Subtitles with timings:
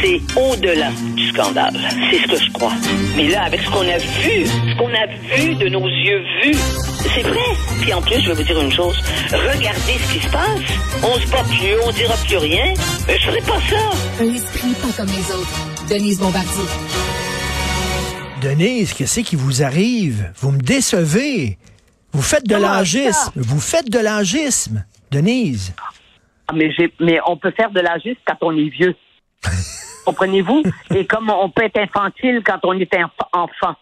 [0.00, 1.76] c'est au-delà du scandale.
[2.10, 2.72] C'est ce que je crois.
[3.16, 6.58] Mais là, avec ce qu'on a vu, ce qu'on a vu de nos yeux vus,
[7.14, 7.40] c'est vrai.
[7.80, 8.96] Puis en plus, je vais vous dire une chose.
[9.30, 10.60] Regardez ce qui se passe.
[11.02, 12.74] On se bat plus, on dira plus rien.
[13.06, 14.22] Mais je ferai pas ça.
[14.22, 15.88] Un esprit pas comme les autres.
[15.88, 16.64] Denise Bombardier.
[18.42, 20.32] Denise, qu'est-ce qui vous arrive?
[20.36, 21.58] Vous me décevez.
[22.12, 23.32] Vous faites de l'âgisme.
[23.36, 24.84] Vous faites de l'âgisme.
[25.10, 25.74] Denise.
[26.46, 26.70] Ah, mais,
[27.00, 28.94] mais on peut faire de l'âgisme quand on est vieux.
[30.08, 30.62] Comprenez-vous?
[30.94, 32.90] Et comme on peut être infantile quand on est
[33.34, 33.74] enfant.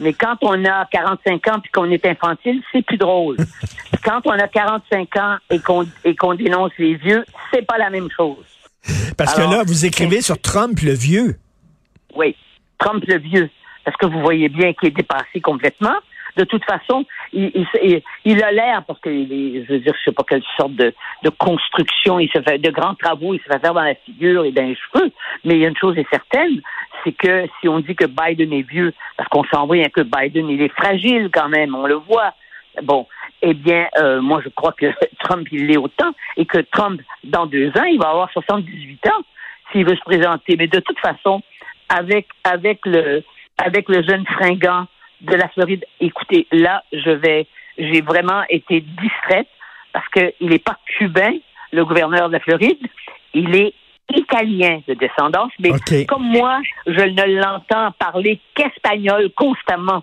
[0.00, 3.36] Mais quand on a 45 ans puis qu'on est infantile, c'est plus drôle.
[4.04, 7.90] quand on a 45 ans et qu'on et qu'on dénonce les vieux, c'est pas la
[7.90, 8.46] même chose.
[9.18, 11.36] Parce que là, vous écrivez sur Trump le vieux.
[12.16, 12.34] Oui,
[12.78, 13.50] Trump le vieux.
[13.84, 15.96] Parce que vous voyez bien qu'il est dépassé complètement
[16.36, 17.66] de toute façon, il,
[18.24, 20.92] il, a l'air, parce que, je veux dire, je sais pas quelle sorte de,
[21.38, 24.52] construction, il se fait de grands travaux, il se fait faire dans la figure et
[24.52, 25.10] dans les cheveux,
[25.44, 26.60] mais il y a une chose est certaine,
[27.04, 30.48] c'est que si on dit que Biden est vieux, parce qu'on s'envoie un peu Biden,
[30.48, 32.34] il est fragile quand même, on le voit.
[32.82, 33.06] Bon,
[33.42, 34.86] eh bien, euh, moi, je crois que
[35.20, 39.22] Trump, il l'est autant, et que Trump, dans deux ans, il va avoir 78 ans
[39.72, 40.56] s'il veut se présenter.
[40.56, 41.42] Mais de toute façon,
[41.88, 43.22] avec, avec le,
[43.58, 44.86] avec le jeune fringant
[45.20, 45.84] de la Floride.
[46.00, 47.46] Écoutez, là, je vais,
[47.78, 49.48] j'ai vraiment été distraite
[49.92, 51.32] parce qu'il n'est pas cubain,
[51.72, 52.78] le gouverneur de la Floride.
[53.34, 53.74] Il est
[54.14, 55.70] italien de descendance, mais
[56.06, 60.02] comme moi, je ne l'entends parler qu'espagnol constamment.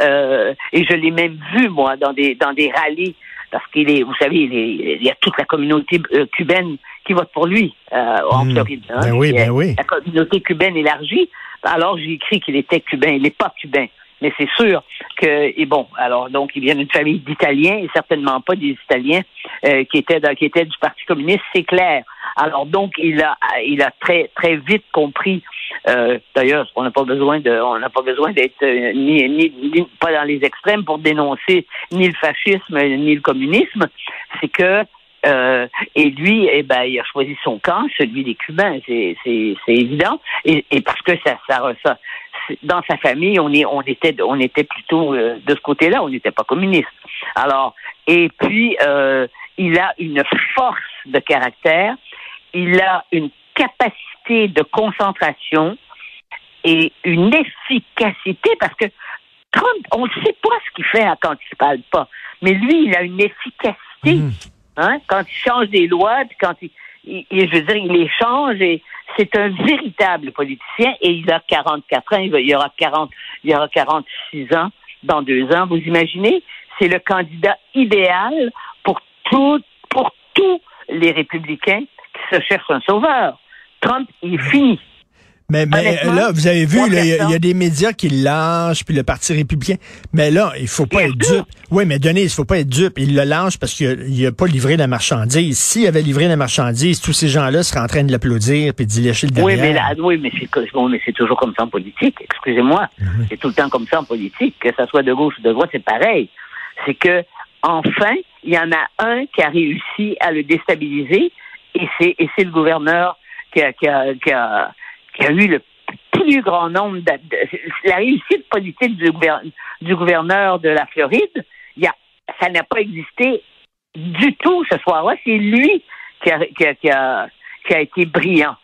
[0.00, 3.14] Euh, et je l'ai même vu, moi, dans des, dans des rallyes,
[3.50, 7.30] parce qu'il est, vous savez, il, y a toute la communauté euh, cubaine qui vote
[7.32, 8.52] pour lui euh, en hmm.
[8.52, 8.84] Floride.
[8.88, 9.00] Hein.
[9.02, 9.74] ben oui, ben oui.
[9.76, 11.28] La communauté cubaine élargie.
[11.62, 13.10] Alors, j'ai écrit qu'il était cubain.
[13.10, 13.86] Il n'est pas cubain.
[14.22, 14.82] Mais c'est sûr
[15.16, 19.22] que, et bon, alors donc il vient d'une famille d'Italiens et certainement pas des Italiens
[19.66, 22.04] euh, qui étaient qui étaient du Parti communiste, c'est clair.
[22.36, 25.42] Alors donc il a il a très très vite compris.
[25.88, 29.86] Euh, D'ailleurs, on n'a pas besoin de on n'a pas besoin d'être euh, ni, ni,
[29.98, 33.88] pas dans les extrêmes pour dénoncer ni le fascisme ni le communisme.
[34.40, 34.84] C'est que
[35.24, 40.20] euh, et lui, eh ben, il a choisi son camp, celui des Cubains, c'est évident.
[40.44, 41.98] Et, et, parce que ça, ça, ça,
[42.62, 46.08] dans sa famille, on, est, on était, on était plutôt euh, de ce côté-là, on
[46.08, 46.88] n'était pas communiste.
[47.34, 47.74] Alors,
[48.06, 49.26] et puis, euh,
[49.58, 50.22] il a une
[50.54, 51.94] force de caractère,
[52.54, 55.76] il a une capacité de concentration
[56.64, 58.86] et une efficacité parce que
[59.50, 62.08] Trump, on ne sait pas ce qu'il fait quand il ne parle pas,
[62.40, 64.14] mais lui, il a une efficacité.
[64.14, 64.30] Mmh.
[64.78, 66.70] Hein, quand il change des lois, puis quand il,
[67.04, 68.82] je veux dire, il les change et
[69.16, 73.10] c'est un véritable politicien et il a 44 ans, il, y aura 40,
[73.44, 74.70] il aura 46 ans
[75.02, 75.66] dans deux ans.
[75.66, 76.42] Vous imaginez?
[76.78, 78.50] C'est le candidat idéal
[78.82, 79.60] pour tout,
[79.90, 83.38] pour tous les républicains qui se cherchent un sauveur.
[83.80, 84.80] Trump, il est fini.
[85.52, 85.66] Mais,
[86.04, 89.76] là, vous avez vu, il y, a des médias qui lâchent, puis le Parti républicain.
[90.14, 91.44] Mais là, il faut pas être dupe.
[91.70, 92.98] Oui, mais Denis, il faut pas être dupe.
[92.98, 95.58] Il le lâche parce qu'il n'a pas livré la marchandise.
[95.58, 99.02] S'il avait livré la marchandise, tous ces gens-là seraient en train de l'applaudir puis d'y
[99.02, 99.56] lécher le derrière.
[99.56, 100.32] Oui, mais, là, oui, mais
[101.04, 102.16] c'est toujours comme ça en politique.
[102.20, 102.88] Excusez-moi.
[103.28, 104.56] C'est tout le temps comme ça en politique.
[104.58, 106.30] Que ça soit de gauche ou de droite, c'est pareil.
[106.86, 107.22] C'est que,
[107.62, 111.30] enfin, il y en a un qui a réussi à le déstabiliser
[111.74, 113.18] et c'est le gouverneur
[113.52, 114.72] qui a, qui a, qui a
[115.14, 115.62] qui a eu le
[116.12, 117.12] plus grand nombre de,
[117.84, 119.10] la réussite politique du,
[119.80, 121.44] du gouverneur de la Floride,
[121.76, 121.94] y a,
[122.40, 123.42] ça n'a pas existé
[123.94, 125.14] du tout ce soir-là.
[125.24, 125.82] C'est lui
[126.22, 127.28] qui a, qui, a, qui, a,
[127.66, 128.56] qui a été brillant.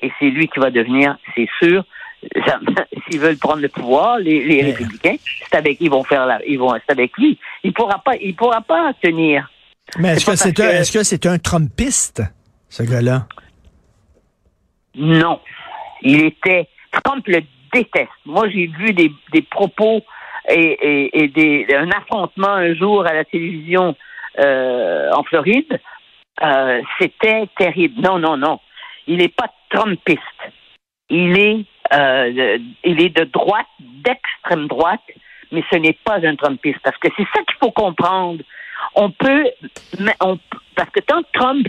[0.00, 1.84] Et c'est lui qui va devenir, c'est sûr,
[3.08, 5.16] s'ils veulent prendre le pouvoir, les, les républicains,
[5.50, 7.38] c'est avec ils vont faire la, ils vont c'est avec lui.
[7.62, 9.50] Il pourra pas, il pourra pas tenir.
[9.98, 12.22] Mais est-ce que c'est un, est-ce que c'est un Trumpiste,
[12.68, 13.26] ce gars-là?
[14.96, 15.40] Non.
[16.02, 16.68] Il était,
[17.04, 17.42] Trump le
[17.72, 18.10] déteste.
[18.24, 20.02] Moi, j'ai vu des, propos
[20.48, 23.96] et, des, un affrontement un jour à la télévision
[24.38, 25.80] euh, en Floride.
[26.42, 28.00] Euh, C'était terrible.
[28.00, 28.60] Non, non, non.
[29.06, 30.20] Il n'est pas Trumpiste.
[31.08, 35.00] Il est, euh, il est de droite, d'extrême droite,
[35.52, 36.80] mais ce n'est pas un Trumpiste.
[36.82, 38.42] Parce que c'est ça qu'il faut comprendre.
[38.94, 39.44] On peut,
[40.74, 41.66] parce que tant que Trump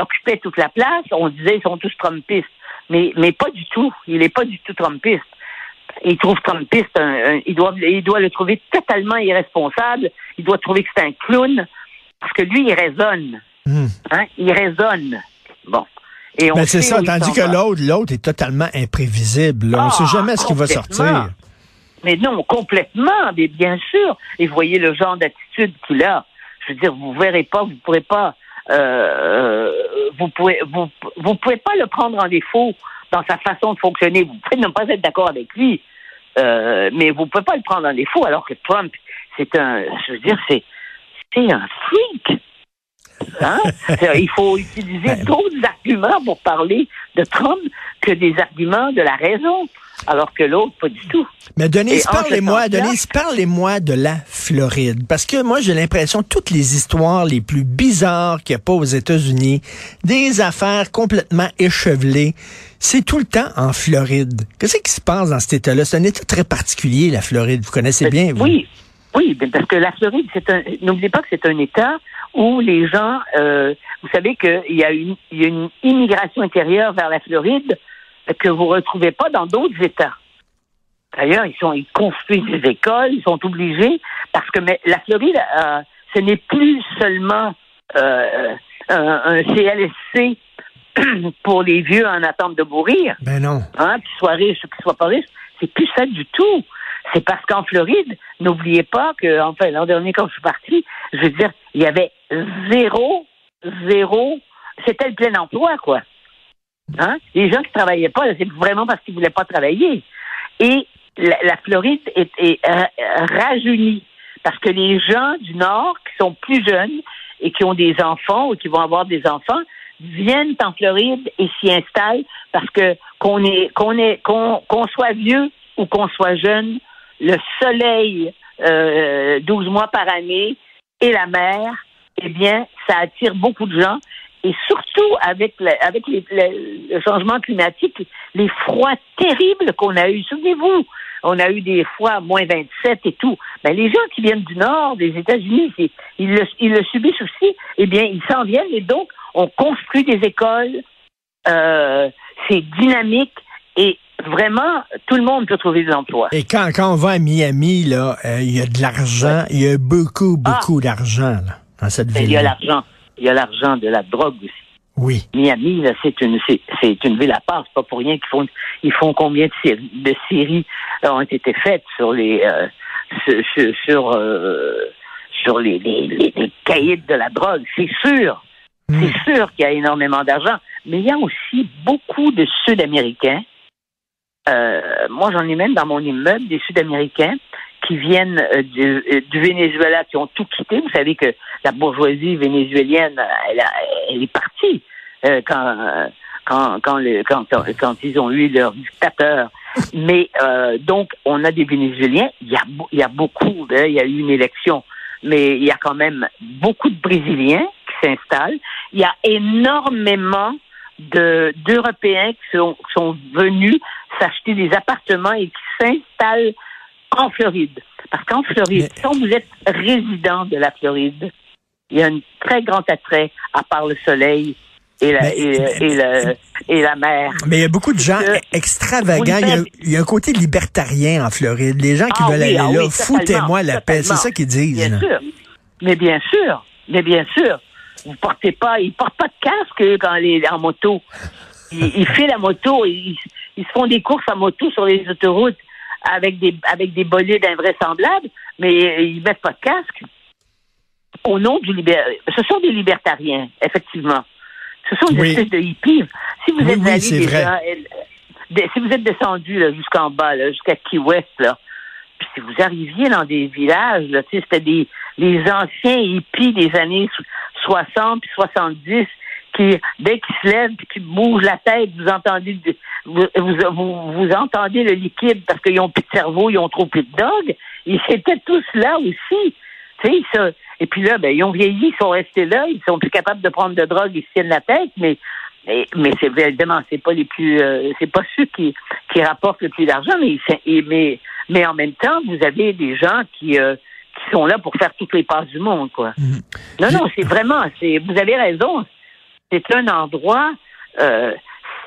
[0.00, 2.46] occupait toute la place, on disait ils sont tous Trumpistes
[2.90, 3.92] mais, mais pas du tout.
[4.06, 5.22] Il n'est pas du tout Trumpiste.
[6.04, 6.98] Il trouve Trumpiste,
[7.46, 10.10] il, doit, il doit le trouver totalement irresponsable.
[10.36, 11.66] Il doit trouver que c'est un clown,
[12.20, 13.40] parce que lui, il raisonne.
[13.64, 13.86] Hmm.
[14.10, 14.26] Hein?
[14.36, 15.20] Il raisonne.
[15.66, 15.86] Bon.
[16.38, 19.74] Et on c'est ça, tandis que l'autre, l'autre est totalement imprévisible.
[19.74, 21.30] on ne sait ah, jamais ce qui va sortir.
[22.04, 24.18] Mais non, complètement, mais bien sûr.
[24.38, 26.26] Et voyez le genre d'attitude qu'il a.
[26.66, 28.34] Je veux dire, vous verrez pas, vous pourrez pas
[28.70, 29.72] euh,
[30.18, 32.74] vous pouvez vous, vous pouvez pas le prendre en défaut
[33.12, 34.24] dans sa façon de fonctionner.
[34.24, 35.80] Vous pouvez ne pas être d'accord avec lui,
[36.38, 38.92] euh, mais vous pouvez pas le prendre en défaut, alors que Trump,
[39.36, 40.64] c'est un, je veux dire, c'est,
[41.34, 42.40] c'est un freak.
[43.40, 43.60] Hein?
[44.14, 47.60] Il faut utiliser ben, d'autres arguments pour parler de Trump
[48.00, 49.68] que des arguments de la raison
[50.06, 51.26] alors que l'autre, pas du tout.
[51.56, 55.06] Mais Denise, parlez-moi, Denise, parlez-moi de la Floride.
[55.08, 58.72] Parce que moi, j'ai l'impression toutes les histoires les plus bizarres qu'il n'y a pas
[58.72, 59.62] aux États-Unis,
[60.04, 62.34] des affaires complètement échevelées,
[62.78, 64.42] c'est tout le temps en Floride.
[64.58, 65.84] Qu'est-ce qui se passe dans cet État-là?
[65.84, 67.64] C'est un État très particulier, la Floride.
[67.64, 68.44] Vous connaissez bien, vous?
[68.44, 68.68] Oui.
[69.14, 70.62] Oui, parce que la Floride, c'est un.
[70.82, 71.96] N'oubliez pas que c'est un État
[72.34, 76.42] où les gens, euh, vous savez qu'il y, a une, il y a une immigration
[76.42, 77.78] intérieure vers la Floride
[78.34, 80.14] que vous ne retrouvez pas dans d'autres États.
[81.16, 84.00] D'ailleurs, ils sont, ils construisent des écoles, ils sont obligés
[84.32, 85.80] parce que mais la Floride, euh,
[86.14, 87.54] ce n'est plus seulement
[87.96, 88.54] euh,
[88.88, 90.36] un, CLSC
[91.42, 93.16] pour les vieux en attente de mourir.
[93.22, 93.60] Ben non.
[93.78, 95.26] Hein, qu'ils soient riches ou qu'ils soient pas riches.
[95.60, 96.64] C'est plus ça du tout.
[97.14, 101.18] C'est parce qu'en Floride, n'oubliez pas que, enfin, l'an dernier, quand je suis parti, je
[101.20, 102.10] veux dire, il y avait
[102.70, 103.26] zéro,
[103.88, 104.38] zéro,
[104.84, 106.00] c'était le plein emploi, quoi.
[106.98, 107.18] Hein?
[107.34, 110.02] Les gens qui travaillaient pas, c'est vraiment parce qu'ils voulaient pas travailler.
[110.60, 110.86] Et
[111.18, 112.60] la, Floride est,
[113.30, 114.04] rajeunie
[114.42, 117.00] parce que les gens du Nord qui sont plus jeunes
[117.40, 119.60] et qui ont des enfants ou qui vont avoir des enfants
[120.00, 126.78] viennent en Floride et s'y installent parce que qu'on soit vieux ou qu'on soit jeune,
[127.20, 130.56] le soleil euh, 12 mois par année
[131.00, 131.74] et la mer,
[132.22, 133.98] eh bien, ça attire beaucoup de gens
[134.46, 140.22] et surtout avec, avec le changement climatique, les froids terribles qu'on a eus.
[140.22, 140.86] Souvenez-vous,
[141.24, 143.36] on a eu des fois moins 27 et tout.
[143.64, 145.72] Ben, les gens qui viennent du nord des États-Unis,
[146.18, 147.56] ils le, ils le subissent aussi.
[147.78, 150.82] Eh bien, ils s'en viennent et donc on construit des écoles.
[151.48, 152.08] Euh,
[152.48, 153.34] c'est dynamique
[153.76, 156.28] et vraiment, tout le monde peut trouver des emplois.
[156.30, 159.60] Et quand, quand on va à Miami, là, euh, il y a de l'argent, il
[159.60, 160.84] y a beaucoup, beaucoup ah.
[160.84, 161.36] d'argent
[161.80, 162.24] dans cette ville.
[162.24, 162.84] Il y a l'argent
[163.18, 164.52] il y a l'argent de la drogue aussi.
[164.96, 165.28] Oui.
[165.34, 167.64] Miami, là, c'est une, c'est, une ville à part.
[167.66, 168.46] C'est pas pour rien qu'ils font,
[168.82, 170.66] ils font combien de séries, de séries
[171.04, 172.66] ont été faites sur les, euh,
[173.54, 174.86] sur, sur, euh,
[175.42, 177.64] sur les, les, les, cahiers de la drogue.
[177.76, 178.42] C'est sûr.
[178.88, 179.02] Hmm.
[179.02, 180.56] C'est sûr qu'il y a énormément d'argent.
[180.86, 183.42] Mais il y a aussi beaucoup de Sud-Américains.
[184.48, 187.36] Euh, moi, j'en ai même dans mon immeuble des Sud-Américains
[187.86, 190.80] qui viennent euh, euh, du, Venezuela, qui ont tout quitté.
[190.80, 191.34] Vous savez que
[191.64, 193.62] la bourgeoisie vénézuélienne, elle,
[194.10, 194.82] elle est partie
[195.24, 196.10] euh, quand,
[196.44, 197.46] quand, quand,
[197.78, 199.50] quand, ils ont eu leur dictateur.
[199.92, 200.30] Mais
[200.80, 202.30] donc, on a des Vénézuéliens.
[202.40, 202.62] Il y a,
[202.92, 203.66] il y a beaucoup.
[203.70, 204.84] il y a eu une élection,
[205.22, 208.58] mais il y a quand même beaucoup de Brésiliens qui s'installent.
[208.92, 210.54] Il y a énormément
[210.98, 213.78] de d'Européens qui sont, qui sont venus
[214.18, 216.54] s'acheter des appartements et qui s'installent
[217.16, 217.80] en Floride.
[218.10, 221.30] Parce qu'en Floride, quand vous êtes résident de la Floride,
[221.90, 224.56] il y a un très grand attrait à part le soleil
[225.00, 227.32] et la, et, la mer.
[227.46, 228.18] Mais il y a beaucoup de gens
[228.52, 229.38] extravagants.
[229.82, 231.80] Il y, a, un côté libertarien en Floride.
[231.82, 234.02] Les gens qui ah veulent aller ah là, foutez-moi la paix.
[234.02, 234.88] C'est ça qu'ils disent.
[234.88, 235.20] Bien sûr.
[235.82, 236.64] Mais bien sûr.
[236.88, 237.60] Mais bien sûr.
[238.06, 241.02] Vous portez pas, ils portent pas de casque quand les en moto.
[241.72, 243.16] Ils, ils filent la moto, ils,
[243.56, 245.56] ils se font des courses en moto sur les autoroutes
[246.02, 250.02] avec des avec des bolides invraisemblables, mais ils mettent pas de casque.
[251.24, 252.04] Au nom du libér...
[252.36, 254.24] Ce sont des libertariens, effectivement.
[254.88, 256.04] Ce sont des espèces de hippies.
[256.44, 257.60] Si vous êtes allé déjà,
[258.72, 261.58] si vous êtes descendu jusqu'en bas, jusqu'à Key West, là,
[262.18, 264.88] puis si vous arriviez dans des villages, là, c'était des
[265.18, 267.08] les anciens hippies des années
[267.64, 269.06] 60 puis 70
[269.56, 272.58] qui, dès qu'ils se lèvent et qu'ils bougent la tête, vous entendez
[273.04, 276.86] vous, vous, vous entendez le liquide parce qu'ils ont plus de cerveau, ils ont trop
[276.86, 277.56] plus de dog.
[277.86, 279.54] Ils étaient tous là aussi.
[280.02, 280.50] Tu sais, ça.
[280.78, 283.40] Et puis là, ben, ils ont vieilli, ils sont restés là, ils sont plus capables
[283.40, 285.16] de prendre de drogue, ils se tiennent la tête, mais
[285.96, 288.72] mais, c'est évidemment, c'est pas les plus euh, c'est pas ceux qui,
[289.12, 290.38] qui rapportent le plus d'argent, mais,
[290.86, 294.74] mais mais en même temps, vous avez des gens qui euh, qui sont là pour
[294.76, 296.12] faire toutes les passes du monde, quoi.
[296.18, 296.40] Mhm.
[296.80, 298.84] Non, non, c'est vraiment, c'est vous avez raison.
[299.50, 300.52] C'est un endroit
[301.00, 301.32] euh,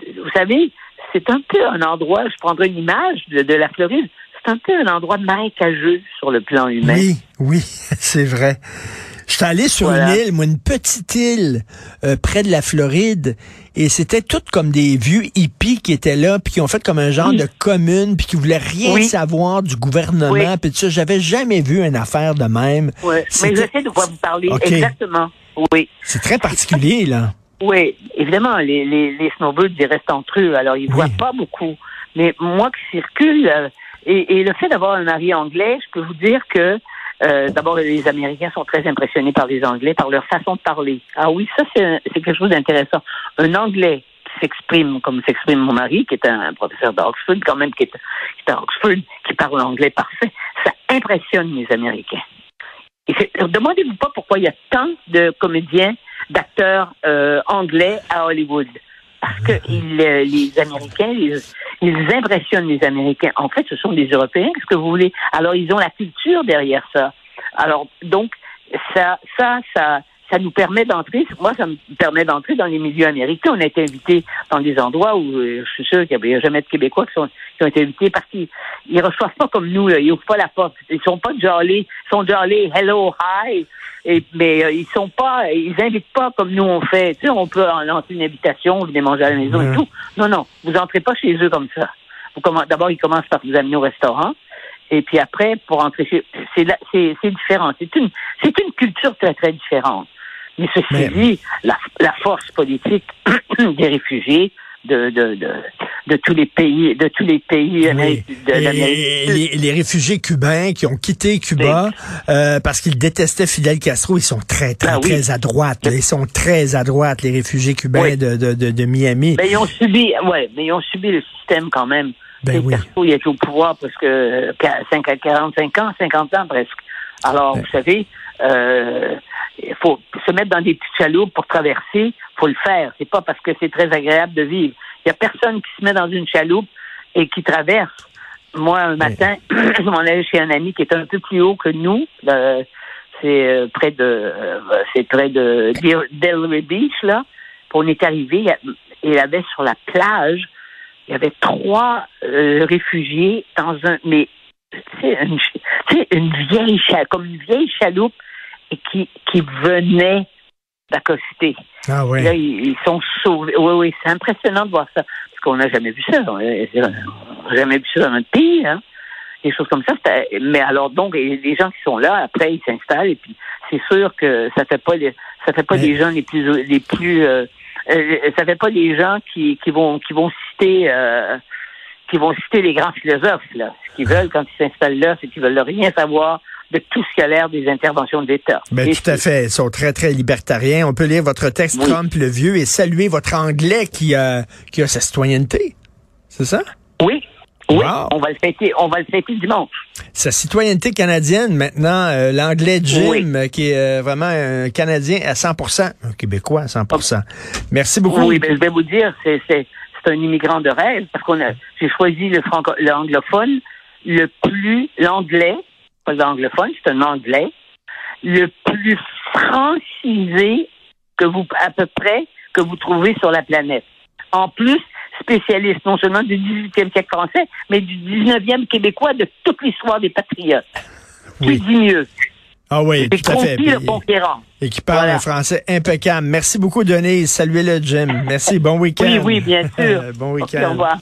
[0.08, 0.72] vous savez,
[1.14, 4.06] c'est un peu un endroit, je prendrai une image de, la Floride,
[4.44, 6.96] c'est un peu un endroit marécageux sur le plan humain.
[6.96, 8.58] Oui, oui, c'est vrai.
[9.28, 11.64] Je suis allé sur une île, moi, une petite île
[12.04, 13.38] euh, près de la Floride,
[13.76, 16.98] et c'était tout comme des vieux hippies qui étaient là, puis qui ont fait comme
[16.98, 20.90] un genre de commune, puis qui voulaient rien savoir du gouvernement, puis tout ça.
[20.90, 22.92] J'avais jamais vu une affaire de même.
[23.04, 24.50] Oui, mais je sais de quoi vous parlez.
[24.64, 25.30] Exactement.
[25.72, 25.90] Oui.
[26.02, 27.34] C'est très particulier, là.
[27.62, 31.76] Oui, évidemment, les, les, les snowbirds, ils restent entre eux, alors ils voient pas beaucoup.
[32.16, 33.70] Mais moi qui circule, euh,
[34.06, 36.80] et, et, le fait d'avoir un mari anglais, je peux vous dire que
[37.22, 41.02] euh, d'abord, les Américains sont très impressionnés par les Anglais, par leur façon de parler.
[41.16, 43.04] Ah oui, ça, c'est quelque chose d'intéressant.
[43.38, 47.74] Un Anglais qui s'exprime comme s'exprime mon mari, qui est un professeur d'Oxford, quand même,
[47.74, 50.32] qui est, qui à Oxford, qui parle anglais parfait,
[50.64, 52.22] ça impressionne les Américains.
[53.42, 55.96] Demandez-vous pas pourquoi il y a tant de comédiens,
[56.30, 58.68] d'acteurs euh, anglais à Hollywood.
[59.22, 61.14] Parce que euh, les Américains,
[61.82, 63.32] ils impressionnent les Américains.
[63.36, 65.12] En fait, ce sont des Européens, qu'est-ce que vous voulez?
[65.32, 67.14] Alors, ils ont la culture derrière ça.
[67.56, 68.32] Alors, donc,
[68.94, 73.08] ça, ça, ça, ça nous permet d'entrer, moi, ça me permet d'entrer dans les milieux
[73.08, 73.52] américains.
[73.54, 76.40] On a été invités dans des endroits où euh, je suis sûr qu'il n'y a
[76.40, 78.48] jamais de Québécois qui, sont, qui ont été invités parce qu'ils
[78.90, 80.00] ne reçoivent pas comme nous, là.
[80.00, 80.76] ils n'ouvrent pas la porte.
[80.90, 83.66] Ils sont pas jolly, ils sont jolly, hello, hi.
[84.06, 87.16] Et, mais euh, ils sont pas, ils invitent pas comme nous on fait.
[87.16, 89.88] Tu sais, on peut en lancer une invitation, venez manger à la maison et tout.
[90.18, 91.90] Non, non, vous entrez pas chez eux comme ça.
[92.70, 94.34] D'abord, ils commencent par vous amener au restaurant.
[94.92, 96.24] Et puis après, pour entrer chez
[96.56, 97.72] c'est c'est différent.
[97.78, 98.10] C'est une
[98.42, 100.08] c'est une culture très très différente.
[100.58, 103.06] Mais ceci dit, la, la force politique
[103.60, 104.52] des réfugiés,
[104.86, 105.54] de, de, de,
[106.08, 110.96] de, tous les pays, de tous les pays de les, les, réfugiés cubains qui ont
[110.96, 111.90] quitté Cuba
[112.30, 115.80] euh, parce qu'ils détestaient Fidel Castro, ils sont très, très, ah très à droite.
[115.86, 119.36] Ils sont très à droite, les réfugiés cubains de, de, Miami.
[119.38, 122.14] Mais ils ont subi, ouais, mais ils ont subi le système quand même.
[122.44, 122.74] Ben oui.
[122.74, 124.06] Castro, il est au pouvoir presque
[124.60, 126.78] 45 ans, 50 ans presque.
[127.24, 128.06] Alors, vous savez,
[128.42, 129.16] euh,
[129.64, 132.94] il faut se mettre dans des petites chaloupes pour traverser, faut le faire.
[132.98, 134.76] C'est pas parce que c'est très agréable de vivre.
[135.06, 136.68] Il y a personne qui se met dans une chaloupe
[137.16, 137.96] et qui traverse.
[138.56, 141.56] Moi, un matin, je m'en allais chez un ami qui est un peu plus haut
[141.56, 142.08] que nous.
[142.28, 142.64] Euh,
[143.22, 144.60] c'est euh, près de, euh,
[144.94, 145.74] c'est près de
[146.12, 147.26] Delray Beach là.
[147.74, 148.46] on est arrivé,
[149.04, 150.42] il y avait sur la plage,
[151.08, 154.30] il y avait trois réfugiés dans un, mais
[155.02, 155.40] c'est une,
[156.12, 158.14] une vieille chaloupe, comme une vieille chaloupe
[158.92, 160.28] qui, qui venaient
[160.92, 161.56] d'accoster.
[161.88, 162.24] Ah oui.
[162.24, 163.56] Là, ils, sont sauvés.
[163.58, 165.04] Oui, oui, c'est impressionnant de voir ça.
[165.04, 166.22] Parce qu'on n'a jamais vu ça.
[166.28, 168.82] On n'a jamais vu ça dans notre pays, hein.
[169.44, 169.96] Des choses comme ça.
[170.42, 173.36] Mais alors, donc, les gens qui sont là, après, ils s'installent et puis
[173.70, 175.14] c'est sûr que ça fait pas les,
[175.46, 177.46] ça fait pas des gens les plus, les plus, euh,
[177.92, 181.38] euh, ça fait pas des gens qui, qui vont, qui vont citer, euh,
[182.10, 183.74] qui vont citer les grands philosophes, là.
[183.90, 187.16] Ce qu'ils veulent quand ils s'installent là, c'est qu'ils veulent rien savoir de tout ce
[187.16, 188.62] qui a l'air des interventions de l'État.
[188.72, 189.46] Ben, tout à fait.
[189.46, 190.88] Ils sont très, très libertariens.
[190.88, 194.82] On peut lire votre texte Trump le vieux et saluer votre anglais qui a, qui
[194.82, 195.76] a sa citoyenneté.
[196.28, 196.62] C'est ça?
[197.02, 197.24] Oui.
[197.72, 199.70] Oui, on va le fêter, on va le fêter dimanche.
[200.12, 205.34] Sa citoyenneté canadienne maintenant, euh, l'anglais Jim, euh, qui est euh, vraiment un Canadien à
[205.34, 207.22] 100%, un Québécois à 100%.
[207.72, 208.22] Merci beaucoup.
[208.22, 209.68] Oui, ben, je vais vous dire, c'est, c'est,
[210.04, 213.60] c'est un immigrant de rêve parce qu'on a, j'ai choisi le franco, l'anglophone,
[214.04, 215.56] le plus, l'anglais,
[216.18, 217.52] pas l'anglophone, c'est un anglais,
[218.24, 218.98] le plus
[219.34, 220.70] francisé
[221.18, 223.84] que vous, à peu près, que vous trouvez sur la planète.
[224.32, 224.80] En plus,
[225.22, 230.10] spécialiste non seulement du 18e siècle français, mais du 19e québécois de toute l'histoire des
[230.10, 230.66] patriotes.
[231.42, 232.08] Qui dit mieux?
[232.72, 233.58] Ah oui, tout à fait.
[233.58, 234.42] Le conquérant.
[234.62, 236.28] Et qui parle un français impeccable.
[236.28, 237.32] Merci beaucoup, Denise.
[237.32, 238.24] Saluez le Jim.
[238.28, 238.60] Merci.
[238.60, 239.06] Bon week-end.
[239.06, 240.04] Oui, oui, bien sûr.
[240.18, 240.68] bon week-end.
[240.68, 240.98] au revoir.